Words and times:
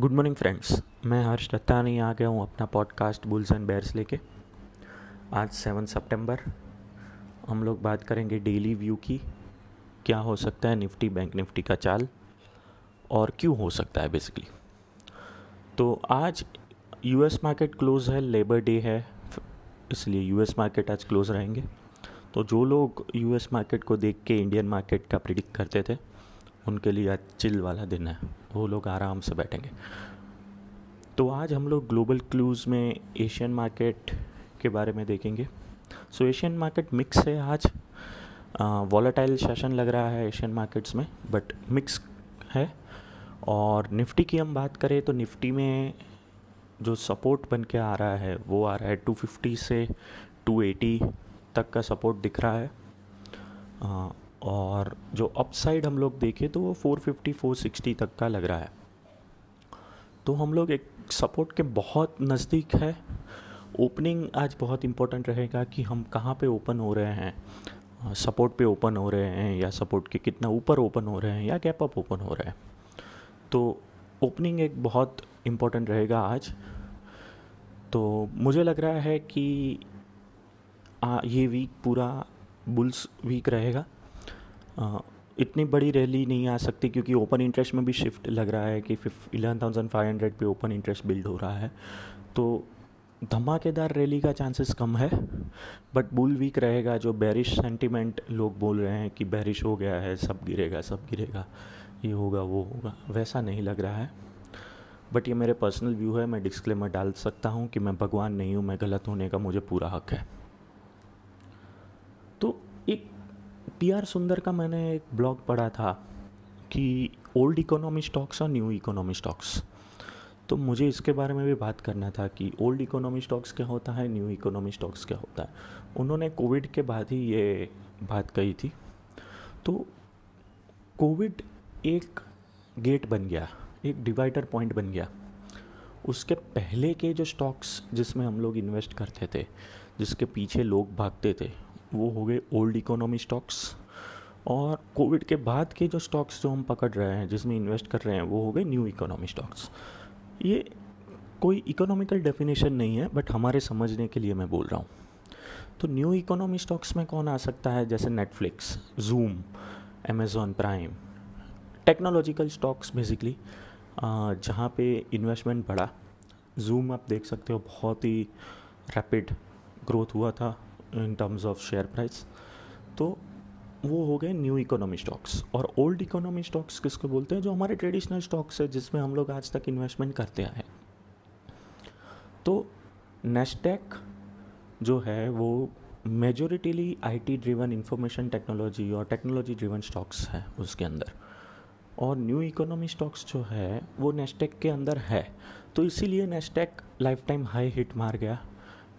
Good 0.00 0.12
morning 0.12 0.34
friends 0.36 0.82
मैं 1.06 1.24
हर्ष 1.24 1.44
दत्ता 1.44 1.56
दत्तानी 1.56 1.98
आ 1.98 2.12
गया 2.12 2.28
हूँ 2.28 2.42
अपना 2.42 2.66
पॉडकास्ट 2.66 3.26
बुल्स 3.26 3.52
एंड 3.52 3.66
बेयर्स 3.66 3.94
लेके। 3.96 4.18
आज 5.32 5.50
सेवन 5.50 5.86
सितंबर 5.86 6.40
हम 7.48 7.64
लोग 7.64 7.82
बात 7.82 8.02
करेंगे 8.02 8.38
डेली 8.38 8.74
व्यू 8.74 8.96
की। 8.96 9.20
क्या 10.06 10.18
हो 10.18 10.36
सकता 10.36 10.68
है 10.68 10.76
निफ्टी 10.76 11.08
बैंक 11.08 11.34
निफ्टी 11.34 11.62
का 11.62 11.74
चाल? 11.74 12.08
और 13.10 13.32
क्यों 13.38 13.58
हो 13.58 13.70
सकता 13.70 14.00
है 14.00 14.08
बेसिकली 14.08 14.46
तो 15.78 16.02
आज 16.10 16.44
यूएस 17.04 17.40
मार्केट 17.44 17.74
क्लोज 17.74 18.10
है 18.10 18.20
लेबर 18.20 18.60
डे 18.60 18.80
है, 18.80 19.08
इसलिए 19.92 20.20
यूएस 20.20 20.58
मार्केट 20.58 20.90
आज 20.90 21.04
क्लोज 21.04 21.30
रहेंगे। 21.30 21.64
तो 22.34 22.44
जो 22.44 22.64
लोग 22.64 23.06
यूएस 23.14 23.48
मार्केट 23.52 23.84
को 23.84 23.96
देख 23.96 24.16
के 24.26 24.38
इंडियन 24.38 24.68
मार्केट 24.68 25.06
का 25.06 25.18
प्रिडिक्ट 25.18 25.56
करते 25.56 25.84
थे 25.88 26.09
उनके 26.68 26.92
लिए 26.92 27.08
आज 27.08 27.18
चिल 27.38 27.60
वाला 27.60 27.84
दिन 27.84 28.08
है। 28.08 28.18
वो 28.54 28.66
लोग 28.66 28.88
आराम 28.88 29.20
से 29.20 29.34
बैठेंगे। 29.34 29.70
तो 31.18 31.28
आज 31.28 31.52
हम 31.52 31.68
लोग 31.68 31.86
ग्लोबल 31.88 32.18
क्लूज़ 32.20 32.68
में 32.68 33.00
एशियन 33.20 33.54
मार्केट 33.54 34.10
के 34.60 34.68
बारे 34.68 34.92
में 34.92 35.04
देखेंगे। 35.06 35.48
सो 36.10 36.24
एशियन 36.24 36.58
मार्केट 36.58 36.92
मिक्स 36.94 37.26
है 37.26 37.38
आज। 37.42 37.66
वॉलेटाइल 38.92 39.36
सेशन 39.36 39.72
लग 39.72 39.88
रहा 39.88 40.08
है 40.10 40.26
एशियन 40.28 40.52
मार्केट्स 40.52 40.94
में 40.94 41.06
बट 41.30 41.52
मिक्स 41.70 42.00
है। 42.54 42.72
और 43.48 43.88
निफ्टी 43.90 44.24
की 44.24 44.38
हम 44.38 44.54
बात 44.54 44.76
करें 44.76 45.00
तो 45.02 45.12
निफ्टी 45.12 45.50
में 45.50 45.94
जो 46.82 46.94
सपोर्ट 46.94 47.40
बन 47.50 47.64
के 47.64 47.78
आ 47.78 47.94
रहा 47.94 48.16
है, 48.16 48.36
वो 48.36 48.64
आ 48.64 48.74
रहा 48.76 48.88
है 48.88 49.02
250 49.04 49.54
से 49.56 49.86
280 50.46 50.98
तक 51.54 51.70
का 51.70 51.80
सपोर्ट 51.80 52.16
दिख 52.16 52.40
रहा 52.40 52.58
है। 52.58 52.70
और 54.42 54.96
जो 55.14 55.26
अपसाइड 55.26 55.86
हम 55.86 55.98
लोग 55.98 56.18
देखें 56.18 56.48
तो 56.48 56.60
वो 56.60 56.74
450 56.74 57.32
460 57.32 57.94
तक 57.94 58.10
का 58.18 58.28
लग 58.28 58.44
रहा 58.44 58.58
है। 58.58 58.72
तो 60.26 60.34
हम 60.34 60.54
लोग 60.54 60.70
एक 60.70 60.90
सपोर्ट 61.10 61.52
के 61.52 61.62
बहुत 61.62 62.16
नज़दीक 62.22 62.74
है। 62.74 62.96
ओपनिंग 63.80 64.28
आज 64.36 64.56
बहुत 64.60 64.84
इम्पोर्टेंट 64.84 65.28
रहेगा 65.28 65.64
कि 65.64 65.82
हम 65.82 66.02
कहाँ 66.02 66.34
पे 66.34 66.46
ओपन 66.46 66.80
हो 66.80 66.94
रहे 66.94 67.12
हैं। 67.12 68.14
सपोर्ट 68.14 68.52
पे 68.52 68.64
ओपन 68.64 68.96
हो 68.96 69.10
रहे 69.10 69.28
हैं 69.28 69.56
या 69.56 69.70
सपोर्ट 69.70 70.08
के 70.08 70.18
कितना 70.18 70.48
ऊपर 70.48 70.78
ओपन 70.78 71.04
हो 71.04 71.18
रहे 71.18 71.32
हैं 71.32 71.44
या 71.44 71.58
गैप 71.58 71.82
अप 71.82 71.98
ओपन 71.98 72.20
हो 72.20 72.34
रहे 72.34 72.48
हैं। 72.48 72.56
तो 73.52 73.82
ओपनिंग 74.22 74.60
एक 74.60 74.82
बहुत 74.82 75.16
इम्पोर्टेंट 75.46 75.90
रहेगा 75.90 76.20
आज। 76.20 76.54
तो 77.92 78.28
मुझे 78.32 78.62
लग 78.62 78.80
रहा 78.80 79.00
है 79.00 79.18
कि 79.18 79.78
आ, 81.04 81.20
ये 81.24 81.46
वीक 81.46 81.70
पूरा 81.84 82.26
बुल्स 82.68 83.08
वीक 83.24 83.48
रहेगा। 83.48 83.84
इतनी 85.38 85.64
बड़ी 85.64 85.90
रैली 85.90 86.24
नहीं 86.26 86.46
आ 86.48 86.56
सकती 86.56 86.88
क्योंकि 86.88 87.14
ओपन 87.14 87.40
इंटरेस्ट 87.40 87.74
में 87.74 87.84
भी 87.84 87.92
शिफ्ट 87.92 88.28
लग 88.28 88.48
रहा 88.48 88.64
है 88.64 88.80
कि 88.80 88.96
इलेवन 89.34 89.58
थाउज़ेंड 89.58 89.88
फाइव 89.90 90.08
हंड्रेड 90.08 90.34
पे 90.34 90.44
ओपन 90.46 90.72
इंटरेस्ट 90.72 91.06
बिल्ड 91.06 91.26
हो 91.26 91.36
रहा 91.36 91.56
है। 91.58 91.70
तो 92.36 92.64
धमाकेदार 93.22 93.92
रैली 93.92 94.20
का 94.20 94.32
चांसेस 94.32 94.72
कम 94.74 94.96
है, 94.96 95.08
बट 95.94 96.12
बुल 96.14 96.36
वीक 96.36 96.58
रहेगा 96.58 96.96
जो 96.96 97.12
बैरिश 97.14 97.54
सेंटिमेंट 97.56 98.20
लोग 98.30 98.58
बोल 98.58 98.80
रहे 98.80 98.98
हैं 98.98 99.10
कि 99.10 99.24
बैरिश 99.26 99.62
हो 99.64 99.74
गया 99.76 99.94
है, 99.94 100.14
सब 100.16 100.44
गिरेगा 100.44 100.80
सब 100.80 101.06
गिरेगा, 101.10 101.46
ये 102.04 102.12
होगा, 102.12 102.42
वो 102.42 102.62
होगा, 102.64 102.94
वैसा 103.10 103.40
नहीं 103.40 103.62
लग 103.62 103.80
रहा 103.80 103.96
है। 103.96 104.10
बट 105.12 105.28
ये 105.28 105.34
मेरे 105.34 105.52
पर्सनल 105.54 105.94
व्यू 105.94 106.14
है, 106.16 106.26
मैं 106.26 106.42
डिस्क्लेमर 106.42 106.88
डाल 106.88 107.12
सकता 107.14 107.48
हूँ 107.48 107.68
कि 107.68 107.80
मैं 107.80 107.96
भगवान 107.96 108.32
नहीं 108.32 108.54
हूँ, 108.54 108.64
मैं 108.64 108.76
गलत 108.80 109.08
होने 109.08 109.28
का 109.28 109.38
मुझे 109.38 109.60
पूरा 109.60 109.88
हक 109.88 110.12
है 110.12 110.26
तो 112.40 112.58
एक 112.88 113.08
टी 113.80 113.90
आर 113.90 114.04
सुंदर 114.04 114.40
का 114.40 114.52
मैंने 114.52 114.78
एक 114.94 115.02
ब्लॉग 115.14 115.46
पढ़ा 115.46 115.68
था 115.68 115.92
कि 116.72 117.10
ओल्ड 117.36 117.58
इकोनॉमी 117.58 118.02
स्टॉक्स 118.02 118.42
और 118.42 118.48
न्यू 118.48 118.70
इकोनॉमी 118.70 119.14
स्टॉक्स। 119.14 119.62
तो 120.48 120.56
मुझे 120.56 120.88
इसके 120.88 121.12
बारे 121.12 121.34
में 121.34 121.44
भी 121.46 121.54
बात 121.54 121.80
करना 121.80 122.10
था 122.10 122.26
कि 122.28 122.50
ओल्ड 122.60 122.80
इकोनॉमी 122.80 123.20
स्टॉक्स 123.20 123.52
क्या 123.52 123.66
होता 123.66 123.92
है, 123.92 124.06
न्यू 124.08 124.28
इकोनॉमी 124.28 124.70
स्टॉक्स 124.70 125.04
क्या 125.04 125.18
होता 125.18 125.42
है। 125.42 125.48
उन्होंने 125.96 126.28
कोविड 126.30 126.66
के 126.66 126.82
बाद 126.82 127.06
ही 127.10 127.18
ये 127.26 127.70
बात 128.02 128.30
कही 128.30 128.52
थी। 128.54 128.72
तो 129.64 129.86
कोविड 130.98 131.42
एक 131.86 132.20
गेट 132.78 133.08
बन 133.08 133.28
गया, 133.28 133.48
एक 133.84 134.04
डिवाइडर 134.04 134.44
पॉइंट 134.44 134.74
बन 134.74 134.90
गया। 134.90 135.08
उसके 136.08 136.34
पहले 136.34 136.92
के 136.94 137.14
जो 137.14 137.24
स्टॉक्स 137.24 137.82
जिसमें 137.94 138.26
हम 138.26 138.40
लोग 138.40 138.56
इन्वेस्ट 138.56 138.94
करते 138.94 139.28
थे, 139.34 139.46
जिसके 139.98 140.24
पीछे 140.24 140.62
लोग 140.62 140.94
भागते 140.96 141.34
थे 141.40 141.69
वो 141.94 142.08
हो 142.10 142.24
गए 142.24 142.40
ओल्ड 142.54 142.76
इकोनॉमी 142.76 143.18
स्टॉक्स। 143.18 143.76
और 144.46 144.78
कोविड 144.96 145.24
के 145.24 145.36
बाद 145.38 145.72
के 145.72 145.86
जो 145.88 145.98
स्टॉक्स 145.98 146.42
जो 146.42 146.50
हम 146.50 146.62
पकड़ 146.62 146.90
रहे 146.90 147.16
हैं, 147.16 147.28
जिसमें 147.28 147.56
इन्वेस्ट 147.56 147.86
कर 147.86 148.00
रहे 148.00 148.14
हैं, 148.14 148.22
वो 148.22 148.44
हो 148.44 148.52
गए 148.52 148.64
न्यू 148.64 148.86
इकोनॉमी 148.86 149.26
स्टॉक्स। 149.26 149.70
ये 150.44 150.70
कोई 151.40 151.62
इकोनॉमिकल 151.68 152.20
डेफिनेशन 152.20 152.72
नहीं 152.72 152.96
है, 152.96 153.08
बट 153.08 153.30
हमारे 153.30 153.60
समझने 153.60 154.06
के 154.08 154.20
लिए 154.20 154.34
मैं 154.34 154.48
बोल 154.50 154.66
रहा 154.66 154.80
हूँ। 154.80 154.86
तो 155.80 155.88
न्यू 155.88 156.12
इकोनॉमी 156.12 156.58
स्टॉक्स 156.58 156.96
में 156.96 157.04
कौन 157.06 157.28
आ 157.28 157.36
सकता 157.38 157.70
है? 157.72 157.84
जैसे 157.86 158.08
Netflix 158.10 158.76
Zoom 159.00 159.42
Amazon 160.10 160.52
Prime 160.52 160.92
technological 161.86 162.48
stocks 162.48 162.94
basically 162.96 163.36
जहाँ 164.02 164.72
पे 164.76 164.92
इन्वेस्टमेंट 165.12 165.66
बढ़ा। 165.68 165.88
जूम 166.58 166.92
आप 166.92 167.04
देख 167.08 167.24
सकते 167.24 167.52
हो, 167.52 167.58
बहुत 167.58 168.04
ही 168.04 168.28
रैपिड 168.96 169.30
ग्रोथ 169.86 170.14
हुआ 170.14 170.30
था। 170.30 170.56
In 170.94 171.14
terms 171.14 171.44
of 171.44 171.60
share 171.60 171.86
price 171.86 172.24
तो 172.98 173.18
वो 173.84 174.04
हो 174.04 174.16
गए 174.18 174.32
न्यू 174.32 174.56
इकोनॉमी 174.58 174.96
स्टॉक्स 174.96 175.44
और 175.54 175.72
ओल्ड 175.78 176.02
इकोनॉमी 176.02 176.42
स्टॉक्स 176.42 176.78
किसको 176.78 177.08
बोलते 177.08 177.34
हैं? 177.34 177.42
जो 177.42 177.52
हमारे 177.52 177.74
ट्रेडिशनल 177.74 178.20
स्टॉक्स 178.20 178.60
है, 178.60 178.68
जिसमें 178.68 179.00
हम 179.02 179.14
लोग 179.14 179.30
आज 179.30 179.52
तक 179.52 179.68
इन्वेस्टमेंट 179.68 180.14
करते 180.14 180.44
आए 180.44 180.62
तो 182.44 182.66
नेस्टेक 183.24 183.94
जो 184.82 184.98
है, 185.00 185.28
वो 185.28 185.68
majoritily 186.06 186.96
IT 187.04 187.36
driven 187.36 187.72
information 187.72 188.28
technology 188.28 188.90
और 188.92 189.04
टेक्नोलॉजी 189.04 189.54
ड्रिवन 189.54 189.80
स्टॉक्स 189.80 190.28
है 190.28 190.44
उसके 190.58 190.84
अंदर। 190.84 191.12
और 191.98 192.16
न्यू 192.16 192.40
इकोनॉमी 192.42 192.88
स्टॉक्स 192.88 193.26
जो 193.26 193.42
है, 193.42 193.82
वो 193.98 194.12
नेस्टेक 194.12 194.58
के 194.58 194.68
अंदर 194.68 194.98
है। 194.98 195.26
तो 195.76 195.84
इसीलिए 195.84 196.26
Nasdaq 196.26 196.80
life 197.00 197.22
time 197.28 197.44
high 197.46 197.68
hit 197.68 197.96
मार 197.96 198.16
गया। 198.16 198.38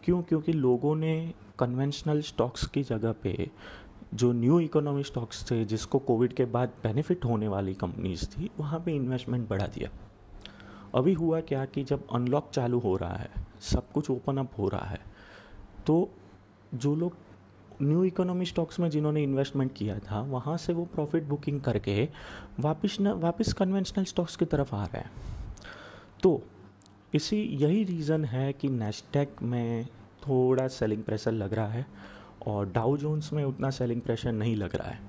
क्यों? 0.04 0.22
क्योंकि 0.22 0.54
लोगों 0.54 0.96
ने 0.96 1.34
कन्वेंशनल 1.62 2.22
स्टॉक्स 2.24 2.66
की 2.68 2.84
जगह 2.84 3.12
पे 3.24 3.50
जो 4.14 4.32
न्यू 4.34 4.60
इकोनॉमी 4.60 5.04
स्टॉक्स 5.04 5.44
थे, 5.52 5.64
जिसको 5.66 6.00
कोविड 6.02 6.34
के 6.34 6.46
बाद 6.48 6.74
बेनिफिट 6.84 7.26
होने 7.26 7.48
वाली 7.48 7.74
कंपनीज़ 7.76 8.26
थी, 8.28 8.50
वहाँ 8.60 8.80
पे 8.80 8.96
इन्वेस्टमेंट 8.96 9.48
बढ़ा 9.50 9.68
दिया। 9.68 9.90
अभी 10.96 11.14
हुआ 11.14 11.40
क्या 11.42 11.66
कि 11.66 11.84
जब 11.84 12.08
अनलॉक 12.14 12.50
चालू 12.54 12.80
हो 12.80 12.96
रहा 12.98 13.16
है, 13.16 13.30
सब 13.62 13.92
कुछ 13.92 14.10
ओपन 14.10 14.38
अप 14.38 14.58
हो 14.58 14.68
रहा 14.70 14.86
है 14.86 15.00
तो 15.86 16.10
जो 16.74 16.96
लोग 16.96 17.14
न्यू 17.82 18.04
इकोनॉमी 18.04 18.46
स्टॉक्स 18.46 18.80
में 18.80 18.90
जिन्होंने 18.90 19.24
इन्वेस्टमेंट 19.24 19.74
किया 19.74 19.98
था, 20.00 20.22
वहाँ 20.22 20.58
से 20.58 20.74
वो 20.74 20.86
प्रॉफिट 20.86 21.24
बुकिंग 21.24 21.62
करके 21.62 22.08
वापस 22.60 22.98
न, 23.02 23.12
वापस 23.14 23.54
कन्वेंशनल 23.54 24.04
स्टॉक्स 24.06 24.36
की 24.36 24.46
तरफ़ 24.46 24.76
आ 24.76 24.84
रहे 24.86 25.02
हैं। 25.02 25.12
तो 26.24 26.42
इसी 27.14 27.42
यही 27.62 27.84
रीज़न 27.84 28.26
है 28.26 28.52
कि 28.54 28.70
नेस्टेक 28.70 29.42
में 29.44 29.88
थोड़ा 30.28 30.68
सेलिंग 30.68 31.04
प्रेशर 31.04 31.32
लग 31.32 31.54
रहा 31.54 31.68
है 31.68 31.86
और 32.48 32.70
डाउ 32.72 32.98
जोन्स 32.98 33.34
में 33.34 33.44
उतना 33.44 33.70
सेलिंग 33.70 34.02
प्रेशर 34.02 34.32
नहीं 34.32 34.56
लग 34.56 34.76
रहा 34.76 34.90
है। 34.90 35.00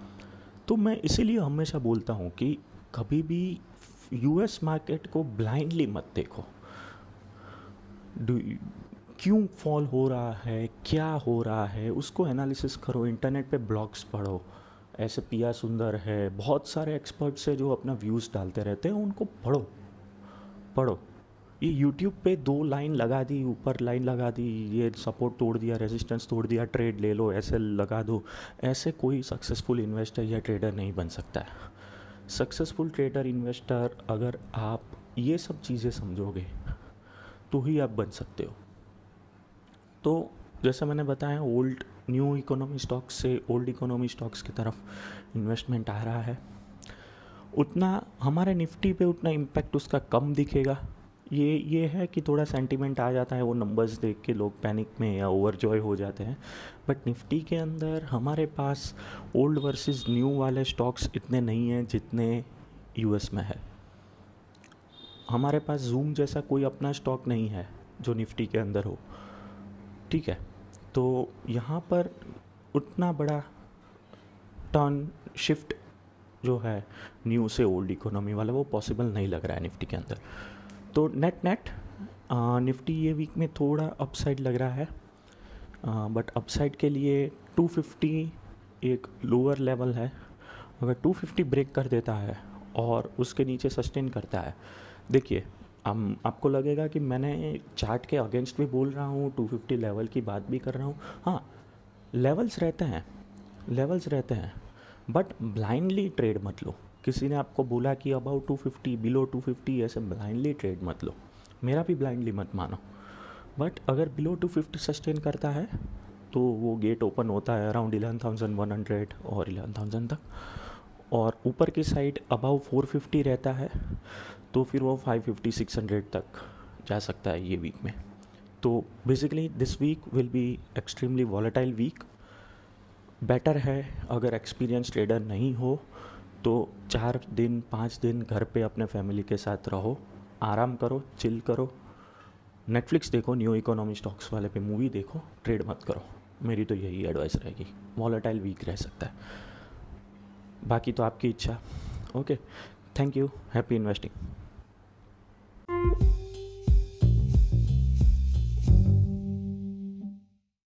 तो 0.69 0.77
मैं 0.77 0.97
इसीलिए 1.01 1.39
हमेशा 1.39 1.79
बोलता 1.79 2.13
हूँ 2.13 2.31
कि 2.31 2.57
कभी 2.95 3.23
भी 3.23 3.61
यूएस 4.13 4.59
मार्केट 4.65 5.07
को 5.07 5.25
ब्लाइंडली 5.25 5.87
मत 5.87 6.07
देखो। 6.15 6.45
क्यों 9.21 9.47
फॉल 9.47 9.85
हो 9.85 10.09
रहा 10.09 10.33
है, 10.33 10.67
क्या 10.87 11.07
हो 11.27 11.43
रहा 11.43 11.67
है, 11.67 11.91
उसको 11.91 12.27
एनालिसिस 12.27 12.77
करो 12.77 13.07
इंटरनेट 13.07 13.49
पे 13.51 13.59
ब्लॉग्स 13.59 14.03
पढ़ो। 14.03 14.43
ऐसे 14.99 15.23
पिया 15.23 15.53
सुंदर 15.53 15.97
है, 15.97 16.29
बहुत 16.29 16.69
सारे 16.69 16.95
एक्सपर्ट्स 16.97 17.49
है 17.49 17.57
जो 17.57 17.71
अपना 17.71 17.93
व्यूज़ 17.93 18.29
डालते 18.35 18.63
रहते 18.63 18.89
हैं, 18.89 18.97
उनको 18.97 19.25
पढ़ो 19.25 19.67
पढ़ो। 20.77 20.99
ये 21.63 21.69
यूट्यूब 21.71 22.15
पे 22.25 22.35
दो 22.37 22.63
लाइन 22.65 22.95
लगा 22.95 23.23
दी, 23.25 23.43
ऊपर 23.45 23.81
लाइन 23.81 24.05
लगा 24.05 24.31
दी, 24.31 24.45
ये 24.79 24.91
सपोर्ट 24.97 25.35
तोड़ 25.39 25.57
दिया 25.59 25.77
रेजिस्टेंस 25.77 26.27
तोड़ 26.29 26.47
दिया 26.47 26.65
ट्रेड 26.67 27.01
ले 27.01 27.13
लो, 27.15 27.33
ऐसे 27.33 27.59
लगा 27.59 28.03
दो। 28.03 28.23
ऐसे 28.65 28.93
कोई 28.93 29.21
सक्सेसफुल 29.23 29.81
इन्वेस्टर 29.81 30.23
या 30.23 30.39
ट्रेडर 30.39 30.73
नहीं 30.75 30.93
बन 30.93 31.09
सकता 31.09 31.41
है। 31.41 31.71
सक्सेसफुल 32.29 32.89
ट्रेडर 32.91 33.27
इन्वेस्टर 33.27 33.97
अगर 34.11 34.39
आप 34.55 34.83
ये 35.19 35.37
सब 35.39 35.61
चीज़ें 35.61 35.91
समझोगे 35.91 36.47
तो 37.53 37.61
ही 37.61 37.79
आप 37.79 37.91
बन 37.91 38.11
सकते 38.11 38.45
हो। 38.45 38.55
तो 40.05 40.31
जैसे 40.65 40.87
मैंने 40.87 41.03
बताया 41.05 41.43
ओल्ड 41.43 41.85
न्यू 42.11 42.35
इकोनॉमी 42.37 42.79
स्टॉक्स 42.79 43.15
से 43.15 43.41
ओल्ड 43.51 43.69
इकोनॉमी 43.69 44.09
स्टॉक्स 44.09 44.43
की 44.43 44.53
तरफ़ 44.53 45.37
इन्वेस्टमेंट 45.37 45.91
आ 45.91 46.03
रहा 46.03 46.21
है। 46.23 46.39
उतना, 47.55 48.03
हमारे 48.23 48.55
निफ्टी 48.55 48.93
पे 48.93 49.05
उतना 49.05 49.31
इम्पैक्ट 49.31 49.77
उसका 49.77 49.99
कम 50.13 50.35
दिखेगा। 50.35 50.79
ये 51.33 51.57
ये 51.57 51.87
है 51.87 52.07
कि 52.07 52.23
थोड़ा 52.23 52.45
सेंटीमेंट 52.45 53.01
आ 53.01 53.13
जाता 53.13 53.37
है 53.37 53.43
वो 53.43 53.55
नंबर्स 53.55 53.99
देख 53.99 54.21
के 54.21 54.33
लोग 54.35 54.61
पैनिक 54.63 54.89
में 55.01 55.17
या 55.17 55.29
ओवर 55.29 55.57
जॉय 55.57 55.79
हो 55.79 55.97
जाते 55.97 56.25
हैं। 56.25 56.37
बट 56.89 57.07
निफ्टी 57.07 57.41
के 57.41 57.57
अंदर 57.57 58.03
हमारे 58.03 58.47
पास 58.47 58.95
ओल्ड 59.37 59.59
वर्सेस 59.59 60.05
न्यू 60.11 60.39
वाले 60.39 60.65
स्टॉक्स 60.65 61.11
इतने 61.15 61.41
नहीं 61.41 61.71
हैं 61.71 61.87
जितने 61.87 62.45
यूएस 62.99 63.35
में 63.35 63.43
है। 63.43 63.61
हमारे 65.31 65.59
पास 65.59 65.81
जूम 65.81 66.15
जैसा 66.15 66.41
कोई 66.41 66.65
अपना 66.65 66.93
स्टॉक 66.93 67.29
नहीं 67.29 67.49
है 67.49 67.69
जो 68.01 68.15
निफ्टी 68.15 68.47
के 68.47 68.59
अंदर 68.59 68.85
हो। 68.85 68.99
ठीक 70.11 70.29
है? 70.29 70.39
तो 70.95 71.29
यहाँ 71.49 71.81
पर 71.81 72.15
उतना 72.75 73.13
बड़ा 73.13 73.41
टर्न 74.73 75.09
शिफ्ट 75.37 75.75
जो 76.45 76.59
है 76.59 76.87
न्यू 77.27 77.49
से 77.49 77.65
ओल्ड 77.65 77.91
इकोनॉमी 77.91 78.35
वाला 78.35 78.53
वो 78.53 78.65
पॉसिबल 78.65 79.05
नहीं 79.05 79.29
लग 79.29 79.45
रहा 79.47 79.57
है 79.57 79.63
निफ्टी 79.63 79.87
के 79.87 79.97
अंदर। 79.97 80.19
तो 80.95 81.07
नेट 81.09 81.45
नेट 81.45 81.71
निफ्टी 82.63 82.93
ये 82.95 83.13
वीक 83.13 83.37
में 83.39 83.49
थोड़ा 83.61 83.85
अपसाइड 84.01 84.41
लग 84.41 84.55
रहा 84.55 84.71
है 84.71 84.89
बट 85.87 86.31
अपसाइड 86.37 86.77
के 86.77 86.89
लिए 86.89 87.31
250 87.61 88.85
एक 88.85 89.07
लोअर 89.25 89.59
लेवल 89.59 89.93
है। 89.95 90.11
अगर 90.83 90.97
250 91.07 91.45
ब्रेक 91.45 91.75
कर 91.75 91.87
देता 91.87 92.15
है 92.15 92.37
और 92.77 93.13
उसके 93.19 93.45
नीचे 93.45 93.69
सस्टेन 93.69 94.09
करता 94.09 94.41
है, 94.41 94.55
देखिए, 95.11 95.45
हम, 95.87 96.17
आपको 96.27 96.49
लगेगा 96.49 96.87
कि 96.87 97.01
मैंने 97.01 97.61
चार्ट 97.77 98.07
के 98.07 98.17
अगेंस्ट 98.17 98.59
भी 98.59 98.67
बोल 98.67 98.91
रहा 98.91 99.07
हूँ 99.07 99.35
250 99.37 99.77
लेवल 99.77 100.07
की 100.07 100.21
बात 100.21 100.51
भी 100.51 100.59
कर 100.59 100.75
रहा 100.75 100.87
हूँ। 100.87 100.99
हाँ 101.25 101.49
लेवल्स 102.15 102.59
रहते 102.59 102.85
हैं 102.85 103.05
लेवल्स 103.69 104.09
रहते 104.09 104.35
हैं 104.35 104.53
बट 105.11 105.27
ब्लाइंडली 105.43 106.09
ट्रेड 106.09 106.43
मत 106.45 106.63
लो। 106.65 106.75
किसी 107.05 107.29
ने 107.29 107.35
आपको 107.35 107.65
बोला 107.65 107.95
कि 107.95 108.13
अबाउट 108.13 108.47
250 108.47 108.97
बिलो 108.99 109.25
250 109.35 109.81
ऐसे 109.83 110.01
ब्लाइंडली 110.03 110.53
ट्रेड 110.53 110.83
मत 110.83 111.05
लो। 111.05 111.15
मेरा 111.65 111.83
भी 111.83 111.95
ब्लाइंडली 111.95 112.33
मत 112.33 112.55
मानो। 112.55 112.79
बट 113.59 113.81
अगर 113.89 114.09
बिलो 114.09 114.37
250 114.37 114.77
सस्टेन 114.81 115.19
करता 115.21 115.51
है 115.51 115.67
तो 116.33 116.41
वो 116.41 116.75
गेट 116.77 117.03
ओपन 117.03 117.29
होता 117.29 117.55
है 117.55 117.69
around 117.69 117.95
eleven 117.95 118.19
thousand 118.19 118.57
one 118.57 118.73
hundred 118.73 119.15
और 119.27 119.51
इलेवन 119.51 119.73
थाउज़ेंड 119.79 120.09
तक। 120.11 120.19
और 121.13 121.39
ऊपर 121.47 121.71
की 121.71 121.83
साइड 121.85 122.19
अबाउ 122.33 122.59
फोर 122.61 122.87
फिफ्टी 122.87 123.23
रहता 123.23 123.53
है 123.53 123.71
तो 124.55 124.63
फिर 124.65 124.83
वो 124.83 124.97
फाइव 124.97 125.23
फिफ्टी 125.23 125.51
सिक्स 125.53 125.79
हंड्रेड 125.79 126.05
तक 126.13 126.41
जा 126.89 126.99
सकता 126.99 127.31
है 127.31 127.49
ये 127.49 127.57
वीक 127.57 127.85
में। 127.85 127.93
तो 128.63 128.85
basically 129.07 129.49
this 129.49 129.81
week 129.81 130.03
will 130.15 130.29
be 130.29 130.47
extremely 130.79 131.25
volatile 131.27 131.73
week 131.75 132.05
better 133.25 133.57
है 133.59 134.07
अगर 134.11 134.35
एक्सपीरियंस 134.35 134.93
ट्रेडर 134.93 135.21
नहीं 135.21 135.53
हो 135.55 135.79
तो 136.45 136.69
चार 136.91 137.21
दिन, 137.35 137.63
पाँच 137.73 137.99
दिन 138.03 138.23
घर 138.23 138.45
पे 138.45 138.63
अपने 138.63 138.85
फैमिली 138.85 139.23
के 139.23 139.37
साथ 139.37 139.69
रहो, 139.69 139.99
आराम 140.43 140.75
करो 140.77 141.03
चिल 141.19 141.41
करो। 141.41 141.73
नेटफ्लिक्स 142.69 143.11
देखो 143.11 143.35
न्यू 143.35 143.55
इकोनॉमी 143.55 143.95
स्टॉक्स 143.95 144.33
वाले 144.33 144.49
पे 144.49 144.61
मूवी 144.61 144.89
देखो 144.89 145.21
ट्रेड 145.45 145.63
मत 145.67 145.83
करो। 145.83 146.03
मेरी 146.43 146.65
तो 146.65 146.75
यही 146.75 147.05
एडवाइस 147.07 147.37
रहेगी। 147.37 147.67
वॉलेटाइल 147.99 148.41
वीक 148.41 148.65
रह 148.65 148.77
सकता 148.77 149.07
है। 149.07 149.13
बाकी 150.69 150.93
तो 150.93 151.03
आपकी 151.03 151.29
इच्छा। 151.29 151.59
Okay 152.17 152.37
thank 152.99 153.17
you 153.17 153.31
happy 153.55 153.77
investing 153.77 154.13